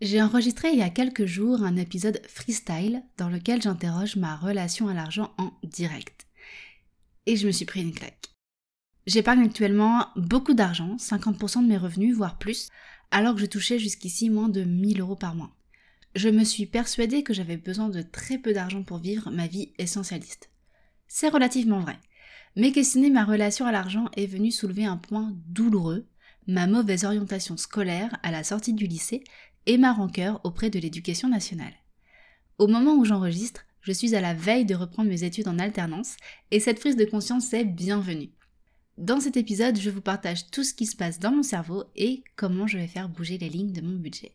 [0.00, 4.86] J'ai enregistré il y a quelques jours un épisode freestyle dans lequel j'interroge ma relation
[4.86, 6.28] à l'argent en direct.
[7.26, 8.28] Et je me suis pris une claque.
[9.08, 12.68] J'épargne actuellement beaucoup d'argent, 50% de mes revenus, voire plus,
[13.10, 15.50] alors que je touchais jusqu'ici moins de 1000 euros par mois.
[16.14, 19.72] Je me suis persuadée que j'avais besoin de très peu d'argent pour vivre ma vie
[19.78, 20.48] essentialiste.
[21.08, 21.98] C'est relativement vrai.
[22.54, 26.06] Mais questionner ma relation à l'argent est venu soulever un point douloureux,
[26.46, 29.22] ma mauvaise orientation scolaire à la sortie du lycée
[29.68, 31.74] et ma rancœur auprès de l'éducation nationale.
[32.58, 36.16] Au moment où j'enregistre, je suis à la veille de reprendre mes études en alternance
[36.50, 38.30] et cette prise de conscience est bienvenue.
[38.96, 42.24] Dans cet épisode, je vous partage tout ce qui se passe dans mon cerveau et
[42.34, 44.32] comment je vais faire bouger les lignes de mon budget.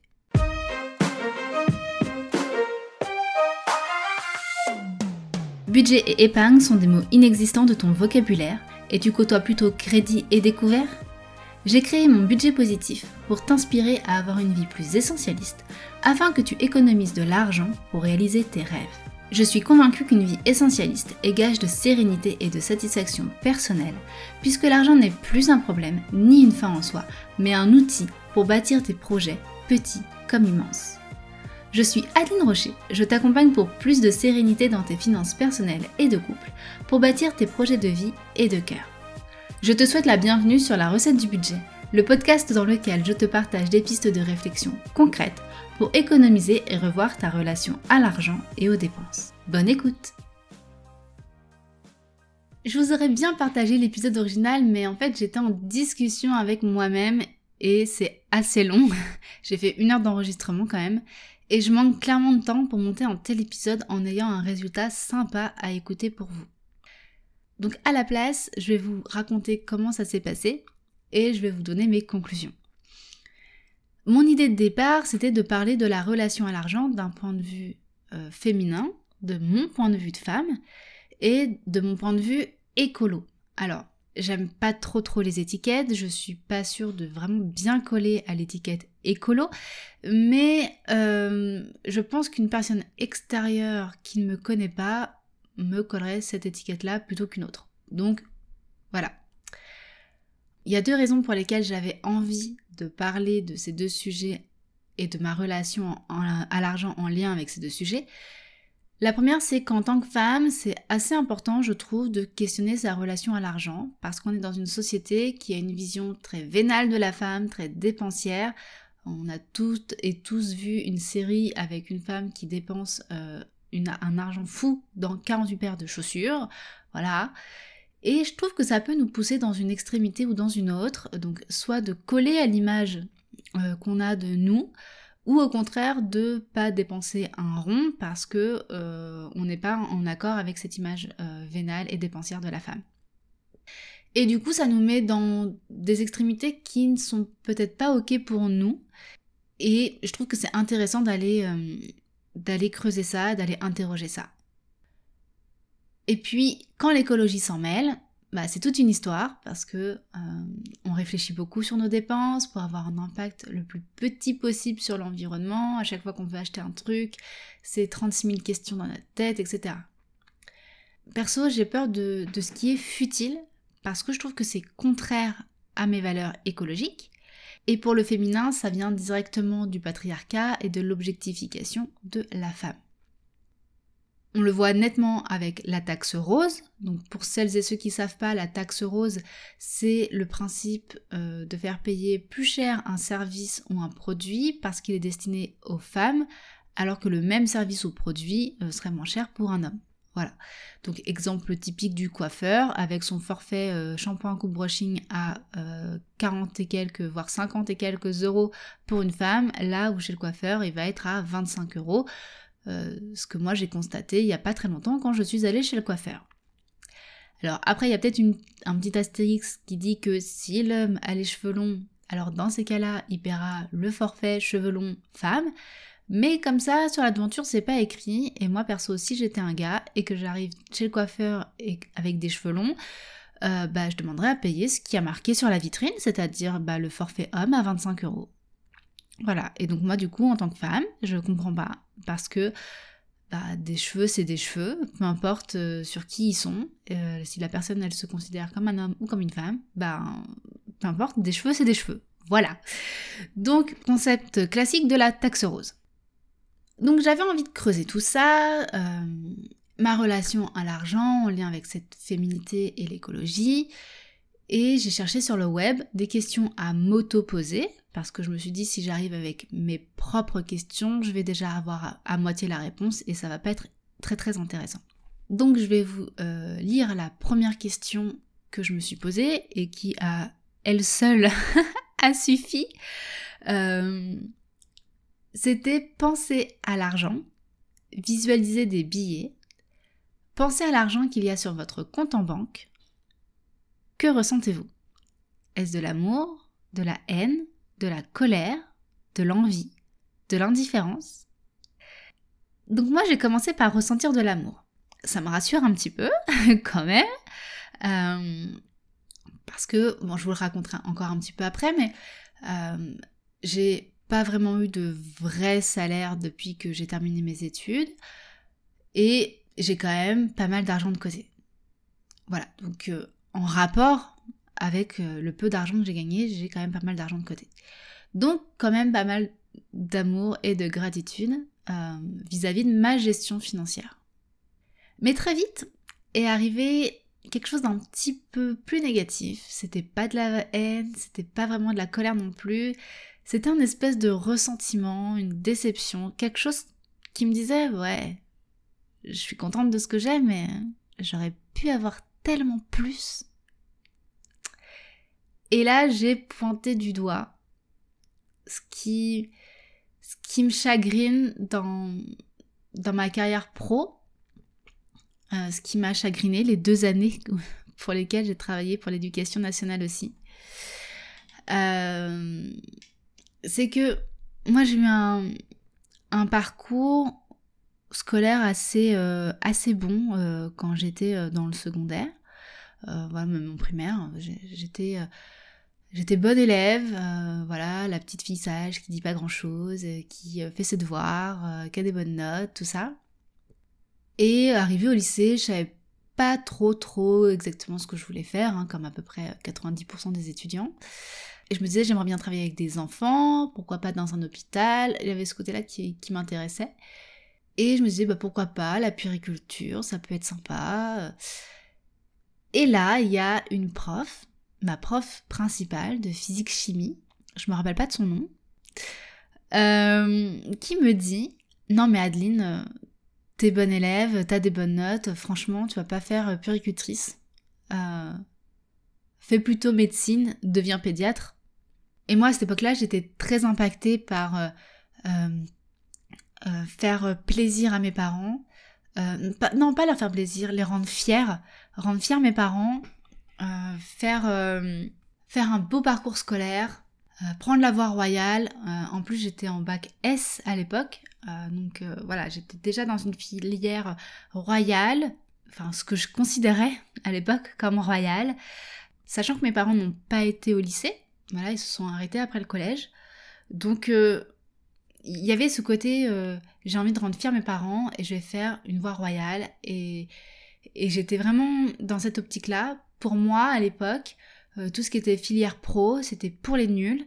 [5.67, 8.59] Budget et épargne sont des mots inexistants de ton vocabulaire
[8.91, 11.02] et tu côtoies plutôt crédit et découvert?
[11.65, 15.63] J'ai créé mon budget positif pour t'inspirer à avoir une vie plus essentialiste
[16.01, 18.81] afin que tu économises de l'argent pour réaliser tes rêves.
[19.31, 23.95] Je suis convaincue qu'une vie essentialiste est gage de sérénité et de satisfaction personnelle,
[24.41, 27.05] puisque l'argent n'est plus un problème ni une fin en soi,
[27.39, 30.97] mais un outil pour bâtir tes projets, petits comme immenses.
[31.71, 36.09] Je suis Adeline Rocher, je t'accompagne pour plus de sérénité dans tes finances personnelles et
[36.09, 36.51] de couple,
[36.87, 38.92] pour bâtir tes projets de vie et de cœur.
[39.63, 41.55] Je te souhaite la bienvenue sur la recette du budget,
[41.93, 45.41] le podcast dans lequel je te partage des pistes de réflexion concrètes
[45.77, 49.31] pour économiser et revoir ta relation à l'argent et aux dépenses.
[49.47, 50.15] Bonne écoute
[52.65, 57.21] Je vous aurais bien partagé l'épisode original, mais en fait j'étais en discussion avec moi-même
[57.61, 58.89] et c'est assez long.
[59.43, 61.01] J'ai fait une heure d'enregistrement quand même.
[61.49, 64.89] Et je manque clairement de temps pour monter un tel épisode en ayant un résultat
[64.89, 66.52] sympa à écouter pour vous.
[67.59, 70.65] Donc à la place, je vais vous raconter comment ça s'est passé
[71.11, 72.51] et je vais vous donner mes conclusions.
[74.05, 77.41] Mon idée de départ, c'était de parler de la relation à l'argent d'un point de
[77.41, 77.77] vue
[78.13, 80.57] euh, féminin, de mon point de vue de femme
[81.21, 82.45] et de mon point de vue
[82.75, 83.25] écolo.
[83.55, 83.85] Alors,
[84.17, 88.35] j'aime pas trop trop les étiquettes, je suis pas sûre de vraiment bien coller à
[88.35, 89.49] l'étiquette écolo,
[90.03, 95.22] mais euh, je pense qu'une personne extérieure qui ne me connaît pas
[95.57, 97.67] me collerait cette étiquette-là plutôt qu'une autre.
[97.91, 98.23] Donc
[98.91, 99.11] voilà.
[100.65, 104.47] Il y a deux raisons pour lesquelles j'avais envie de parler de ces deux sujets
[104.97, 108.07] et de ma relation à l'argent en lien avec ces deux sujets.
[109.01, 112.93] La première, c'est qu'en tant que femme, c'est assez important, je trouve, de questionner sa
[112.93, 116.87] relation à l'argent, parce qu'on est dans une société qui a une vision très vénale
[116.87, 118.53] de la femme, très dépensière.
[119.05, 123.43] On a toutes et tous vu une série avec une femme qui dépense euh,
[124.01, 126.49] un argent fou dans 48 paires de chaussures.
[126.93, 127.33] Voilà.
[128.03, 131.09] Et je trouve que ça peut nous pousser dans une extrémité ou dans une autre,
[131.17, 132.99] donc soit de coller à l'image
[133.55, 134.73] euh, qu'on a de nous,
[135.25, 140.05] ou au contraire de pas dépenser un rond parce que euh, on n'est pas en
[140.05, 142.81] accord avec cette image euh, vénale et dépensière de la femme.
[144.15, 148.25] Et du coup, ça nous met dans des extrémités qui ne sont peut-être pas ok
[148.25, 148.83] pour nous.
[149.59, 151.49] Et je trouve que c'est intéressant d'aller
[152.35, 154.29] d'aller creuser ça, d'aller interroger ça.
[156.07, 157.97] Et puis, quand l'écologie s'en mêle,
[158.33, 159.99] bah, c'est toute une histoire parce que euh,
[160.85, 164.97] on réfléchit beaucoup sur nos dépenses pour avoir un impact le plus petit possible sur
[164.97, 165.77] l'environnement.
[165.77, 167.13] À chaque fois qu'on veut acheter un truc,
[167.61, 169.75] c'est 36 000 questions dans notre tête, etc.
[171.13, 173.37] Perso, j'ai peur de, de ce qui est futile
[173.83, 175.43] parce que je trouve que c'est contraire
[175.75, 177.11] à mes valeurs écologiques
[177.67, 182.75] et pour le féminin, ça vient directement du patriarcat et de l'objectification de la femme.
[184.35, 186.61] On le voit nettement avec la taxe rose.
[186.79, 189.19] Donc pour celles et ceux qui ne savent pas, la taxe rose,
[189.59, 194.81] c'est le principe euh, de faire payer plus cher un service ou un produit parce
[194.81, 196.25] qu'il est destiné aux femmes,
[196.75, 199.79] alors que le même service ou produit euh, serait moins cher pour un homme.
[200.15, 200.33] Voilà.
[200.83, 205.39] Donc exemple typique du coiffeur avec son forfait euh, shampoing coupe brushing à
[206.19, 208.51] 40 euh, et quelques voire 50 et quelques euros
[208.85, 212.07] pour une femme, là où chez le coiffeur il va être à 25 euros.
[212.67, 215.45] Euh, ce que moi j'ai constaté il n'y a pas très longtemps quand je suis
[215.45, 216.27] allée chez le coiffeur.
[217.41, 218.21] Alors après il y a peut-être
[218.65, 222.65] un petit astérix qui dit que si l'homme a les cheveux longs, alors dans ces
[222.65, 225.45] cas-là il paiera le forfait cheveux longs femme.
[226.09, 228.33] Mais comme ça, sur l'aventure, c'est pas écrit.
[228.39, 231.51] Et moi, perso, si j'étais un gars et que j'arrive chez le coiffeur
[231.95, 232.75] avec des cheveux longs,
[233.43, 236.79] euh, bah, je demanderais à payer ce qui a marqué sur la vitrine, c'est-à-dire bah,
[236.79, 238.29] le forfait homme à 25 euros.
[239.23, 239.51] Voilà.
[239.57, 241.71] Et donc, moi, du coup, en tant que femme, je comprends pas.
[242.05, 242.53] Parce que
[243.31, 246.69] bah, des cheveux, c'est des cheveux, peu importe euh, sur qui ils sont.
[246.91, 250.03] Euh, si la personne, elle se considère comme un homme ou comme une femme, bah,
[250.79, 252.01] peu importe, des cheveux, c'est des cheveux.
[252.29, 252.57] Voilà.
[253.35, 255.75] Donc, concept classique de la taxe rose.
[256.79, 259.05] Donc j'avais envie de creuser tout ça, euh,
[259.77, 263.69] ma relation à l'argent en lien avec cette féminité et l'écologie,
[264.49, 268.51] et j'ai cherché sur le web des questions à m'auto-poser, parce que je me suis
[268.51, 273.03] dit si j'arrive avec mes propres questions, je vais déjà avoir à, moitié la réponse
[273.07, 273.67] et ça va pas être
[274.01, 274.79] très très intéressant.
[275.29, 278.15] Donc je vais vous euh, lire la première question
[278.51, 280.31] que je me suis posée et qui a
[280.63, 281.29] elle seule
[282.01, 282.65] a suffi.
[283.47, 284.15] Euh,
[285.33, 287.17] c'était penser à l'argent,
[287.95, 289.35] visualiser des billets,
[290.35, 292.69] penser à l'argent qu'il y a sur votre compte en banque.
[293.97, 294.67] Que ressentez-vous?
[295.55, 297.45] Est-ce de l'amour, de la haine,
[297.79, 298.57] de la colère,
[299.15, 299.71] de l'envie,
[300.29, 301.25] de l'indifférence?
[302.67, 304.65] Donc moi j'ai commencé par ressentir de l'amour.
[305.03, 306.09] Ça me rassure un petit peu
[306.63, 307.05] quand même.
[307.83, 308.47] Euh,
[309.45, 311.93] parce que, bon, je vous le raconterai encore un petit peu après, mais
[312.47, 312.95] euh,
[313.43, 317.89] j'ai pas vraiment eu de vrai salaire depuis que j'ai terminé mes études.
[318.93, 321.31] Et j'ai quand même pas mal d'argent de côté.
[322.27, 324.15] Voilà, donc euh, en rapport
[324.55, 327.23] avec euh, le peu d'argent que j'ai gagné, j'ai quand même pas mal d'argent de
[327.23, 327.47] côté.
[328.13, 329.31] Donc quand même pas mal
[329.73, 331.33] d'amour et de gratitude
[331.71, 331.97] euh,
[332.29, 333.99] vis-à-vis -vis de ma gestion financière.
[335.01, 335.67] Mais très vite
[336.13, 337.01] est arrivé
[337.31, 339.43] quelque chose d'un petit peu plus négatif.
[339.47, 342.75] C'était pas de la haine, c'était pas vraiment de la colère non plus,
[343.25, 346.65] c'était un espèce de ressentiment, une déception, quelque chose
[347.13, 348.17] qui me disait ouais,
[349.03, 350.47] je suis contente de ce que j'ai, mais
[350.99, 353.25] j'aurais pu avoir tellement plus.
[355.51, 357.37] Et là, j'ai pointé du doigt
[358.47, 359.31] ce qui,
[360.01, 361.95] ce qui me chagrine dans,
[362.73, 363.99] dans ma carrière pro,
[365.31, 367.19] euh, ce qui m'a chagriné les deux années
[367.77, 370.15] pour lesquelles j'ai travaillé pour l'éducation nationale aussi.
[371.49, 372.49] Euh,
[373.43, 373.97] c'est que
[374.47, 377.11] moi j'ai eu un, parcours
[377.91, 379.33] scolaire assez, euh,
[379.75, 382.07] bon euh, quand j'étais euh, dans le secondaire,
[382.85, 384.99] voilà, même en primaire, j'étais...
[385.95, 386.87] J'étais bonne élève,
[387.45, 391.79] voilà, la petite fille sage qui dit pas grand chose, qui fait ses devoirs, qui
[391.79, 392.95] a des bonnes notes, tout ça.
[394.17, 395.75] Et arrivée au lycée, je savais
[396.15, 400.11] pas trop trop exactement ce que je voulais faire, hein, comme à peu près 90%
[400.11, 400.71] des étudiants.
[401.53, 404.97] Et je me disais, j'aimerais bien travailler avec des enfants, pourquoi pas dans un hôpital.
[405.01, 406.73] Il y avait ce côté-là qui, m'intéressait.
[407.57, 411.13] Et je me disais, bah, pourquoi pas, la puriculture, ça peut être sympa.
[412.53, 414.25] Et là, il y a une prof,
[414.63, 416.97] ma prof principale de physique-chimie,
[417.35, 418.27] je me rappelle pas de son nom,
[419.53, 421.37] euh, qui me dit,
[421.69, 422.65] non mais Adeline,
[423.37, 427.19] t'es bonne élève, t'as des bonnes notes, franchement, tu vas pas faire puricultrice.
[427.71, 428.13] Euh,
[429.19, 431.32] fais plutôt médecine, deviens pédiatre.
[432.07, 434.47] Et moi, à cette époque-là, j'étais très impactée par euh,
[435.05, 435.29] euh,
[436.47, 438.43] euh, faire plaisir à mes parents.
[439.55, 441.25] non, pas leur faire plaisir, les rendre fiers.
[441.75, 442.81] Rendre fiers mes parents.
[443.79, 444.23] faire,
[445.27, 446.83] faire un beau parcours scolaire.
[447.39, 448.49] prendre la voie royale.
[448.91, 451.01] en plus, j'étais en bac S à l'époque.
[451.49, 453.95] donc voilà, j'étais déjà dans une filière
[454.33, 455.13] royale.
[455.49, 456.71] Enfin, ce que je considérais
[457.03, 458.35] à l'époque comme royale.
[459.05, 460.95] Sachant que mes parents n'ont pas été au lycée,
[461.31, 462.89] voilà, ils se sont arrêtés après le collège.
[463.49, 464.23] Donc euh,
[465.03, 468.15] il y avait ce côté, euh, j'ai envie de rendre fiers mes parents et je
[468.15, 469.49] vais faire une voie royale.
[469.63, 470.07] Et,
[470.75, 472.77] j'étais vraiment dans cette optique-là.
[472.99, 474.15] Pour moi, à l'époque,
[474.57, 477.05] euh, tout ce qui était filière pro, c'était pour les nuls.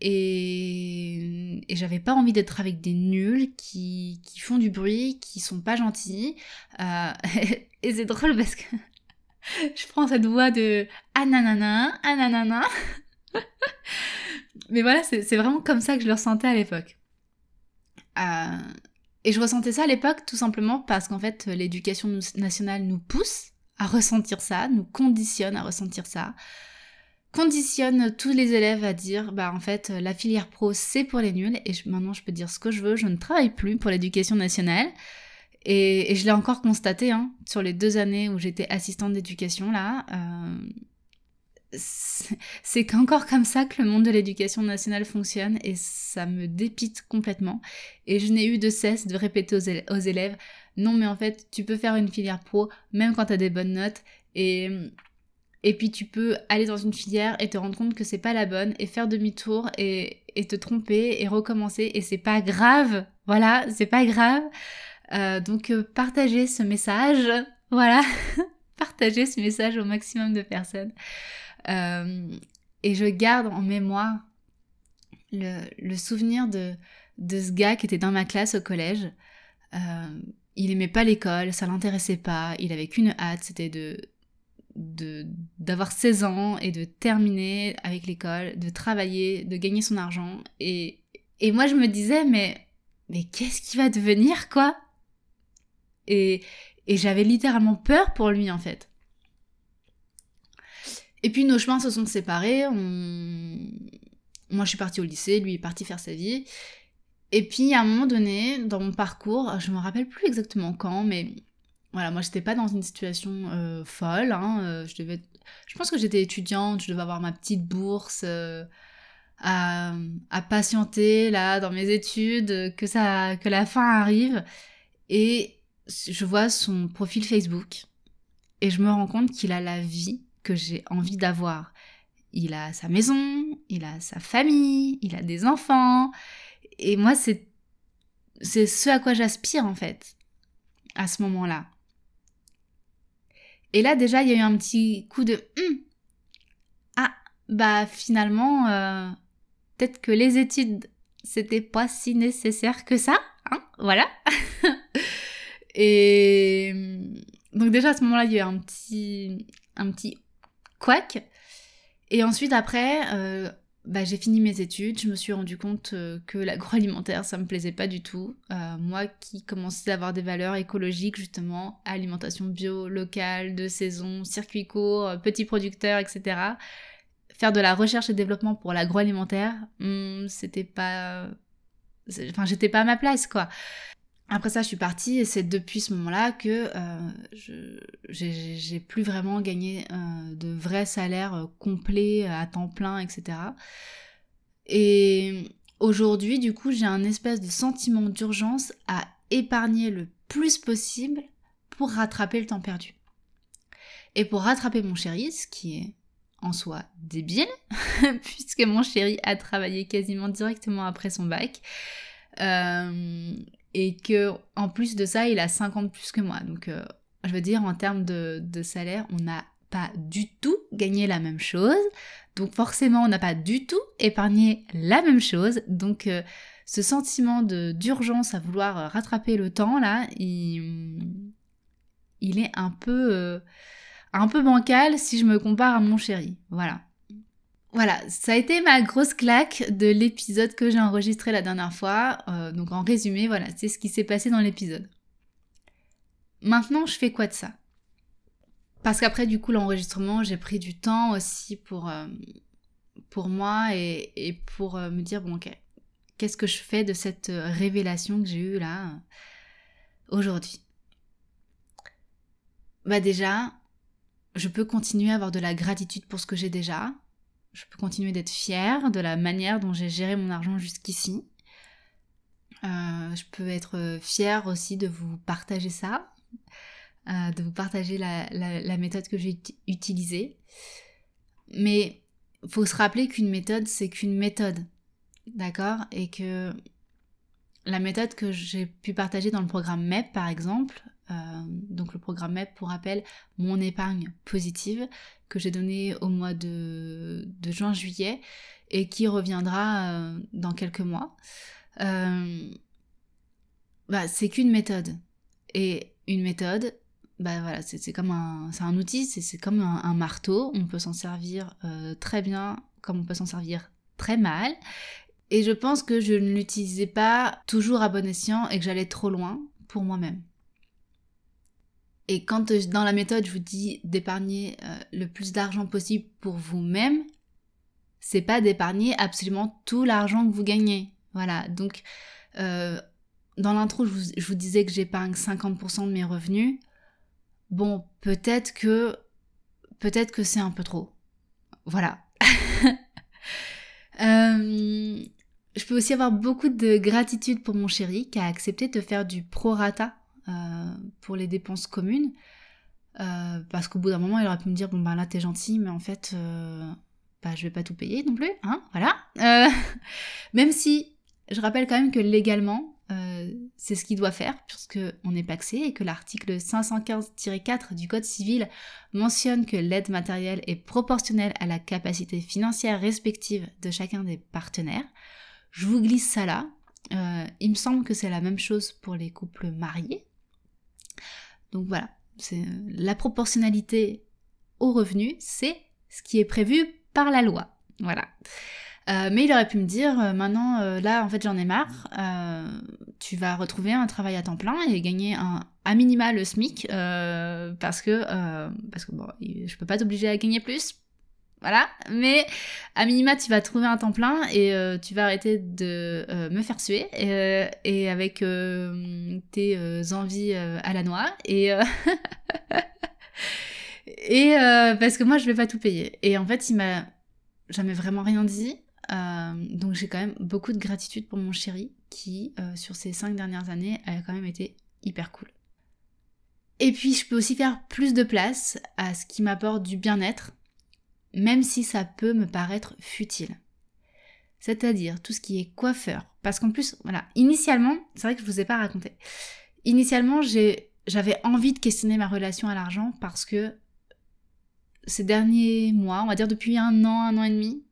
[0.00, 5.40] Et, et j'avais pas envie d'être avec des nuls qui, qui, font du bruit, qui
[5.40, 6.36] sont pas gentils.
[7.82, 8.64] et c'est drôle parce que
[9.76, 12.62] je prends cette voix de ananana, ananana.
[14.70, 16.98] Mais voilà, c'est vraiment comme ça que je le ressentais à l'époque.
[18.18, 18.72] Euh,
[19.24, 23.52] et je ressentais ça à l'époque tout simplement parce qu'en fait, l'éducation nationale nous pousse
[23.78, 26.34] à ressentir ça, nous conditionne à ressentir ça,
[27.32, 31.32] conditionne tous les élèves à dire, bah en fait, la filière pro, c'est pour les
[31.32, 33.90] nuls, et maintenant je peux dire ce que je veux, je ne travaille plus pour
[33.90, 34.86] l'éducation nationale.
[35.68, 40.06] Et, je l'ai encore constaté hein, sur les deux années où j'étais assistante d'éducation là.
[40.12, 40.56] Euh,
[41.72, 47.04] c'est qu'encore comme ça que le monde de l'éducation nationale fonctionne et ça me dépite
[47.08, 47.60] complètement.
[48.06, 50.36] Et je n'ai eu de cesse de répéter aux élèves,
[50.76, 53.50] non mais en fait tu peux faire une filière pro même quand tu as des
[53.50, 54.02] bonnes notes
[54.34, 54.70] et,
[55.62, 58.32] et puis tu peux aller dans une filière et te rendre compte que c'est pas
[58.32, 63.04] la bonne et faire demi-tour et, et te tromper et recommencer et c'est pas grave.
[63.26, 64.42] Voilà, c'est pas grave.
[65.12, 67.26] Euh, donc euh, partagez ce message,
[67.70, 68.02] voilà,
[68.76, 70.92] partagez ce message au maximum de personnes.
[71.68, 72.28] Euh,
[72.82, 74.18] et je garde en mémoire
[75.32, 76.76] le, souvenir de,
[77.18, 79.10] ce gars qui était dans ma classe au collège.
[79.74, 80.20] Euh,
[80.54, 83.96] il aimait pas l'école, ça l'intéressait pas, il avait qu'une hâte, c'était de
[84.76, 90.42] d'avoir 16 ans et de terminer avec l'école, de travailler, de gagner son argent.
[90.60, 91.02] Et,
[91.40, 92.68] et moi, je me disais, mais,
[93.08, 94.76] mais qu'est-ce qu'il va devenir, quoi?
[96.06, 96.42] Et,
[96.86, 98.90] et j'avais littéralement peur pour lui, en fait.
[101.26, 102.68] Et puis nos chemins se sont séparés.
[102.70, 106.44] Moi, je suis partie au lycée, lui est parti faire sa vie.
[107.32, 111.02] Et puis, à un moment donné, dans mon parcours, je me rappelle plus exactement quand,
[111.02, 111.34] mais
[111.92, 114.30] voilà, moi, j'étais pas dans une situation euh, folle.
[114.30, 115.20] Hein, euh, je devais,
[115.66, 118.20] je pense que j'étais étudiante, je devais avoir ma petite bourse.
[118.24, 118.64] Euh,
[119.38, 119.94] à,
[120.30, 124.44] à, patienter là dans mes études, que ça, que la fin arrive,
[125.08, 127.86] et je vois son profil Facebook
[128.60, 131.72] et je me rends compte qu'il a la vie que j'ai envie d'avoir.
[132.32, 136.12] Il a sa maison, il a sa famille, il a des enfants.
[136.78, 137.48] Et moi, c'est,
[138.40, 140.16] c'est ce à quoi j'aspire en fait,
[140.94, 141.66] à ce moment-là.
[143.72, 145.78] Et là, déjà, il y a eu un petit coup de hum,
[146.96, 147.12] Ah,
[147.48, 149.10] bah finalement, euh,
[149.76, 150.88] peut-être que les études,
[151.24, 153.18] c'était pas si nécessaire que ça.
[153.50, 154.06] Hein, voilà.
[155.74, 156.72] Et
[157.52, 160.16] donc déjà à ce moment-là, il y a eu un petit, un petit
[162.10, 163.50] Et ensuite, après, euh,
[163.84, 167.46] bah, j'ai fini mes études, je me suis rendu compte euh, que l'agroalimentaire, ça me
[167.46, 168.36] plaisait pas du tout.
[168.52, 174.24] Euh, moi qui commençais à avoir des valeurs écologiques, justement, alimentation bio, locale, de saison,
[174.24, 176.56] circuit court, petits producteurs, etc.
[177.38, 181.28] Faire de la recherche et développement pour l'agroalimentaire, hmm, c'était pas...
[182.30, 183.48] Enfin, j'étais pas à ma place, quoi.
[184.28, 187.10] Après ça, je suis partie et c'est depuis ce moment-là que euh,
[188.08, 193.38] j'ai plus vraiment gagné euh, de vrais salaires euh, complets à temps plein, etc.
[194.66, 195.44] Et
[195.78, 201.22] aujourd'hui, du coup, j'ai un espèce de sentiment d'urgence à épargner le plus possible
[201.70, 202.94] pour rattraper le temps perdu.
[204.16, 205.94] Et pour rattraper mon chéri, ce qui est
[206.42, 207.46] en soi débile,
[208.24, 211.60] puisque mon chéri a travaillé quasiment directement après son bac.
[212.40, 213.34] Euh,
[213.74, 216.40] et que en plus de ça, il a 50 plus que moi.
[216.40, 216.84] Donc, euh,
[217.24, 221.38] je veux dire, en termes de, salaire, on n'a pas du tout gagné la même
[221.40, 221.76] chose.
[222.36, 225.60] Donc, forcément, on n'a pas du tout épargné la même chose.
[225.68, 226.22] Donc, euh,
[226.64, 231.22] ce sentiment d'urgence à vouloir euh, rattraper le temps, là, il,
[232.22, 233.40] est un peu,
[234.12, 236.36] un peu bancal si je me compare à mon chéri.
[236.50, 236.80] Voilà.
[237.76, 242.16] Voilà, ça a été ma grosse claque de l'épisode que j'ai enregistré la dernière fois.
[242.26, 244.88] Euh, donc en résumé, voilà, c'est ce qui s'est passé dans l'épisode.
[246.40, 247.52] Maintenant, je fais quoi de ça?
[248.82, 252.06] Parce qu'après, du coup, l'enregistrement, j'ai pris du temps aussi pour, euh,
[253.26, 255.50] moi et, pour euh, me dire, bon, ok,
[256.16, 258.90] qu'est-ce que je fais de cette révélation que j'ai eue là
[260.08, 260.62] aujourd'hui?
[262.86, 263.52] Bah déjà,
[264.34, 266.94] je peux continuer à avoir de la gratitude pour ce que j'ai déjà,
[267.56, 271.24] je peux continuer d'être fière de la manière dont j'ai géré mon argent jusqu'ici.
[272.64, 276.12] Euh, je peux être fière aussi de vous partager ça,
[277.08, 280.38] euh, de vous partager la, méthode que j'ai utilisée.
[281.54, 282.02] Mais
[282.46, 284.66] faut se rappeler qu'une méthode, c'est qu'une méthode.
[285.26, 285.78] D'accord?
[285.92, 286.52] Et que
[287.64, 291.14] la méthode que j'ai pu partager dans le programme MEP, par exemple, euh,
[291.48, 293.04] donc le programme MEP, pour rappel,
[293.38, 294.88] mon épargne positive,
[295.28, 298.20] que j'ai donné au mois de, juin-juillet
[298.70, 301.16] et qui reviendra euh, dans quelques mois.
[301.80, 302.50] Euh,
[303.88, 304.96] bah, c'est qu'une méthode.
[305.54, 306.74] Et une méthode,
[307.18, 310.50] bah voilà, c'est comme un, un outil, c'est comme un, marteau.
[310.54, 311.54] On peut s'en servir
[312.00, 314.52] très bien, comme on peut s'en servir très mal.
[315.30, 318.86] Et je pense que je ne l'utilisais pas toujours à bon escient et que j'allais
[318.86, 320.22] trop loin pour moi-même.
[322.08, 326.06] Et quand euh, dans la méthode je vous dis d'épargner euh, le plus d'argent possible
[326.20, 327.04] pour vous-même,
[328.00, 330.92] c'est pas d'épargner absolument tout l'argent que vous gagnez.
[331.14, 331.82] Voilà, donc
[332.38, 332.80] euh,
[333.38, 336.60] dans l'intro je vous, disais que j'épargne 50% de mes revenus.
[337.50, 338.96] Bon, peut-être que
[339.78, 340.92] peut-être que c'est un peu trop.
[341.64, 341.98] Voilà.
[343.98, 349.04] je peux aussi avoir beaucoup de gratitude pour mon chéri qui a accepté de faire
[349.04, 349.94] du prorata
[351.00, 352.12] pour les dépenses communes.
[353.00, 355.20] Euh, parce qu'au bout d'un moment, il aurait pu me dire bon ben là t'es
[355.20, 356.72] gentil, mais en fait, euh,
[357.22, 358.96] bah, je vais pas tout payer non plus, hein, voilà.
[360.32, 360.96] même si
[361.30, 362.72] je rappelle quand même que légalement,
[363.56, 368.04] c'est ce qu'il doit faire puisque on est paxé et que l'article 515-4 du Code
[368.04, 368.48] civil
[368.92, 374.84] mentionne que l'aide matérielle est proportionnelle à la capacité financière respective de chacun des partenaires.
[375.50, 376.46] Je vous glisse ça là.
[376.92, 380.05] Euh, il me semble que c'est la même chose pour les couples mariés.
[381.52, 381.90] Donc voilà,
[382.68, 384.04] la proportionnalité
[384.60, 385.56] au revenu, c'est
[385.88, 387.48] ce qui est prévu par la loi.
[387.80, 388.06] Voilà.
[388.88, 391.44] Euh, mais il aurait pu me dire, euh, maintenant, euh, là, en fait, j'en ai
[391.44, 391.88] marre,
[392.98, 396.66] tu vas retrouver un travail à temps plein et gagner un, à minima le SMIC,
[396.68, 398.04] parce que,
[398.70, 400.74] parce que bon, je peux pas t'obliger à gagner plus,
[401.46, 402.26] voilà, mais
[402.74, 406.60] à minima, tu vas trouver un temps plein et tu vas arrêter de me faire
[406.60, 408.24] suer, et, et avec
[409.30, 411.50] tes envies à la noix, et...
[413.86, 414.34] et
[414.80, 415.98] parce que moi, je vais pas tout payer.
[416.02, 416.86] Et en fait, il m'a
[417.48, 418.56] jamais vraiment rien dit.
[418.92, 422.92] Euh, donc j'ai quand même beaucoup de gratitude pour mon chéri qui, euh, sur ces
[422.92, 425.28] cinq dernières années, a quand même été hyper cool.
[426.58, 430.32] Et puis je peux aussi faire plus de place à ce qui m'apporte du bien-être,
[431.16, 433.36] même si ça peut me paraître futile.
[434.38, 436.06] C'est-à-dire tout ce qui est coiffeur.
[436.22, 438.92] Parce qu'en plus, voilà, initialement, c'est vrai que je vous ai pas raconté.
[439.64, 440.20] Initialement,
[440.86, 443.56] j'avais envie de questionner ma relation à l'argent parce que
[444.86, 447.64] ces derniers mois, on va dire depuis un an, un an et demi,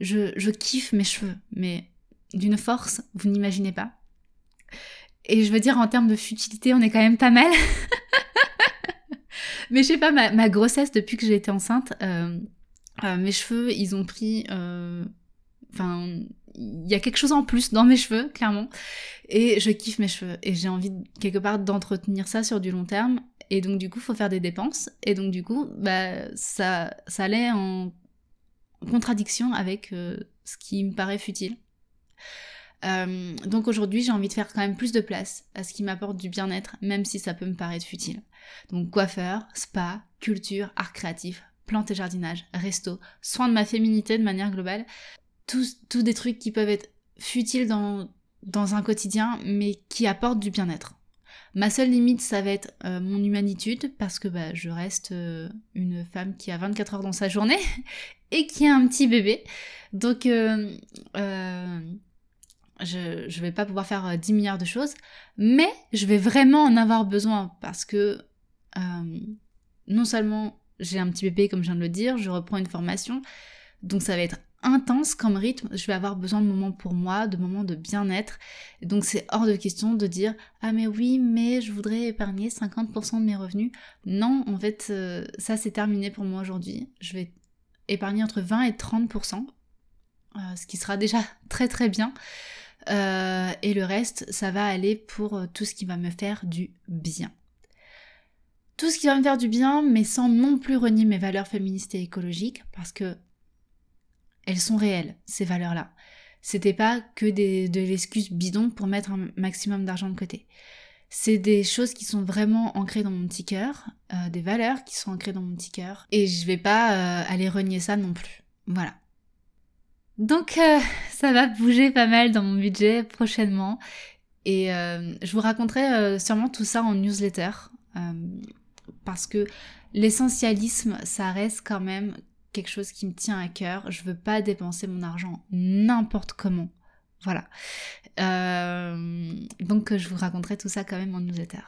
[0.00, 1.90] je, kiffe mes cheveux, mais
[2.34, 3.92] d'une force, vous n'imaginez pas.
[5.26, 7.50] Et je veux dire, en termes de futilité, on est quand même pas mal.
[9.70, 12.38] mais je sais pas, ma, grossesse, depuis que j'ai été enceinte, euh,
[13.04, 14.46] euh, mes cheveux, ils ont pris...
[14.50, 15.04] Euh,
[15.72, 16.20] enfin,
[16.56, 18.68] il y a quelque chose en plus dans mes cheveux, clairement.
[19.28, 20.36] Et je kiffe mes cheveux.
[20.42, 23.20] Et j'ai envie, quelque part, d'entretenir ça sur du long terme.
[23.50, 24.90] Et donc, du coup, il faut faire des dépenses.
[25.04, 27.92] Et donc, du coup, bah, ça, ça allait en
[28.90, 31.56] contradiction avec ce qui me paraît futile.
[32.84, 35.82] Euh, donc aujourd'hui, j'ai envie de faire quand même plus de place à ce qui
[35.82, 38.22] m'apporte du bien-être, même si ça peut me paraître futile.
[38.70, 44.24] Donc coiffeur, spa, culture, art créatif, plantes et jardinage, resto, soins de ma féminité de
[44.24, 44.86] manière globale,
[45.46, 48.08] tous, des trucs qui peuvent être futiles dans,
[48.42, 50.94] dans un quotidien, mais qui apportent du bien-être.
[51.54, 55.12] Ma seule limite, ça va être euh, mon humanitude, parce que bah, je reste
[55.74, 57.58] une femme qui a 24 heures dans sa journée,
[58.30, 59.44] et qui a un petit bébé.
[59.92, 60.76] Donc, euh,
[61.16, 61.80] euh,
[62.82, 64.94] je, je vais pas pouvoir faire 10 euh, milliards de choses,
[65.36, 68.18] mais je vais vraiment en avoir besoin parce que
[69.86, 72.66] non seulement j'ai un petit bébé, comme je viens de le dire, je reprends une
[72.66, 73.20] formation,
[73.82, 77.26] donc ça va être intense comme rythme, je vais avoir besoin de moments pour moi,
[77.26, 78.38] de moments de bien-être.
[78.82, 83.18] Donc c'est hors de question de dire ah mais oui mais je voudrais épargner 50%
[83.20, 83.72] de mes revenus.
[84.04, 84.92] Non, en fait
[85.38, 86.88] ça c'est terminé pour moi aujourd'hui.
[87.00, 87.32] Je vais
[87.88, 89.46] épargner entre 20 et 30%,
[90.36, 92.12] euh, ce qui sera déjà très très bien.
[92.88, 96.40] Euh, et le reste, ça va aller pour euh, tout ce qui va me faire
[96.44, 97.30] du bien.
[98.76, 101.48] Tout ce qui va me faire du bien, mais sans non plus renier mes valeurs
[101.48, 103.16] féministes et écologiques, parce que
[104.46, 105.92] elles sont réelles, ces valeurs-là.
[106.40, 110.46] C'était pas que des, de l'excuse bidon pour mettre un maximum d'argent de côté.
[111.10, 114.96] C'est des choses qui sont vraiment ancrées dans mon petit cœur, euh, des valeurs qui
[114.96, 118.42] sont ancrées dans mon petit cœur, et je vais pas aller renier ça non plus.
[118.66, 118.99] Voilà.
[120.20, 120.78] Donc euh,
[121.10, 123.80] ça va bouger pas mal dans mon budget prochainement,
[124.44, 127.50] et je vous raconterai sûrement tout ça en newsletter,
[129.04, 129.46] parce que
[129.92, 132.16] l'essentialisme, ça reste quand même
[132.52, 133.90] quelque chose qui me tient à cœur.
[133.90, 136.68] Je veux pas dépenser mon argent n'importe comment.
[137.22, 137.48] Voilà.
[138.18, 141.62] Euh, donc je vous raconterai tout ça quand même en newsletter.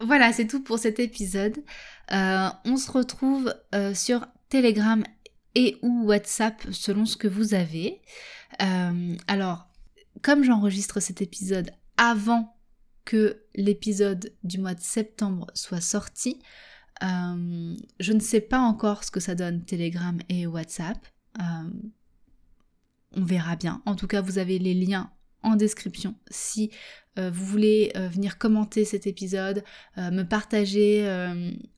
[0.00, 1.62] Voilà, c'est tout pour cet épisode.
[2.12, 5.04] Euh, on se retrouve euh, sur Telegram
[5.54, 8.00] et ou WhatsApp selon ce que vous avez.
[8.58, 9.68] alors,
[10.22, 12.56] comme j'enregistre cet épisode avant
[13.04, 16.40] que l'épisode du mois de septembre soit sorti,
[17.00, 20.98] je ne sais pas encore ce que ça donne Telegram et WhatsApp
[23.16, 23.82] on verra bien.
[23.86, 25.10] En tout cas, vous avez les liens
[25.42, 26.70] en description si
[27.18, 29.64] euh, vous voulez euh, venir commenter cet épisode,
[29.98, 31.06] euh, me partager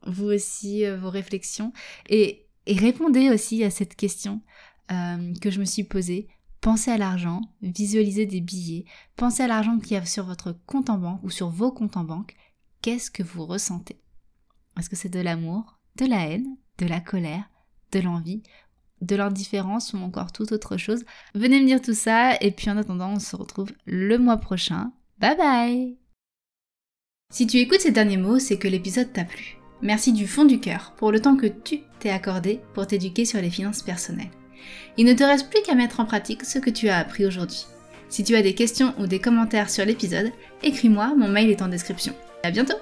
[0.06, 1.72] vous aussi vos réflexions
[2.08, 4.40] et, et, répondez aussi à cette question
[4.88, 6.28] que je me suis posée.
[6.60, 8.84] Pensez à l'argent, visualisez des billets,
[9.16, 12.04] pensez à l'argent qui y sur votre compte en banque ou sur vos comptes en
[12.04, 12.36] banque.
[12.82, 14.00] Qu'est-ce que vous ressentez?
[14.78, 17.48] Est-ce que c'est de l'amour, de la haine, de la colère,
[17.90, 18.42] de l'envie
[19.02, 21.04] de l'indifférence ou encore toute autre chose?
[21.34, 24.92] Venez me dire tout ça et puis en attendant on se retrouve le mois prochain.
[25.18, 25.96] Bye bye
[27.30, 29.61] Si tu écoutes ces derniers mots, c'est que l'épisode t'a plu.
[29.82, 33.40] Merci du fond du cœur pour le temps que tu t'es accordé pour t'éduquer sur
[33.40, 34.30] les finances personnelles.
[34.96, 37.66] Il ne te reste plus qu'à mettre en pratique ce que tu as appris aujourd'hui.
[38.08, 40.30] Si tu as des questions ou des commentaires sur l'épisode,
[40.62, 42.14] écris-moi, mon mail est en description.
[42.44, 42.76] À bientôt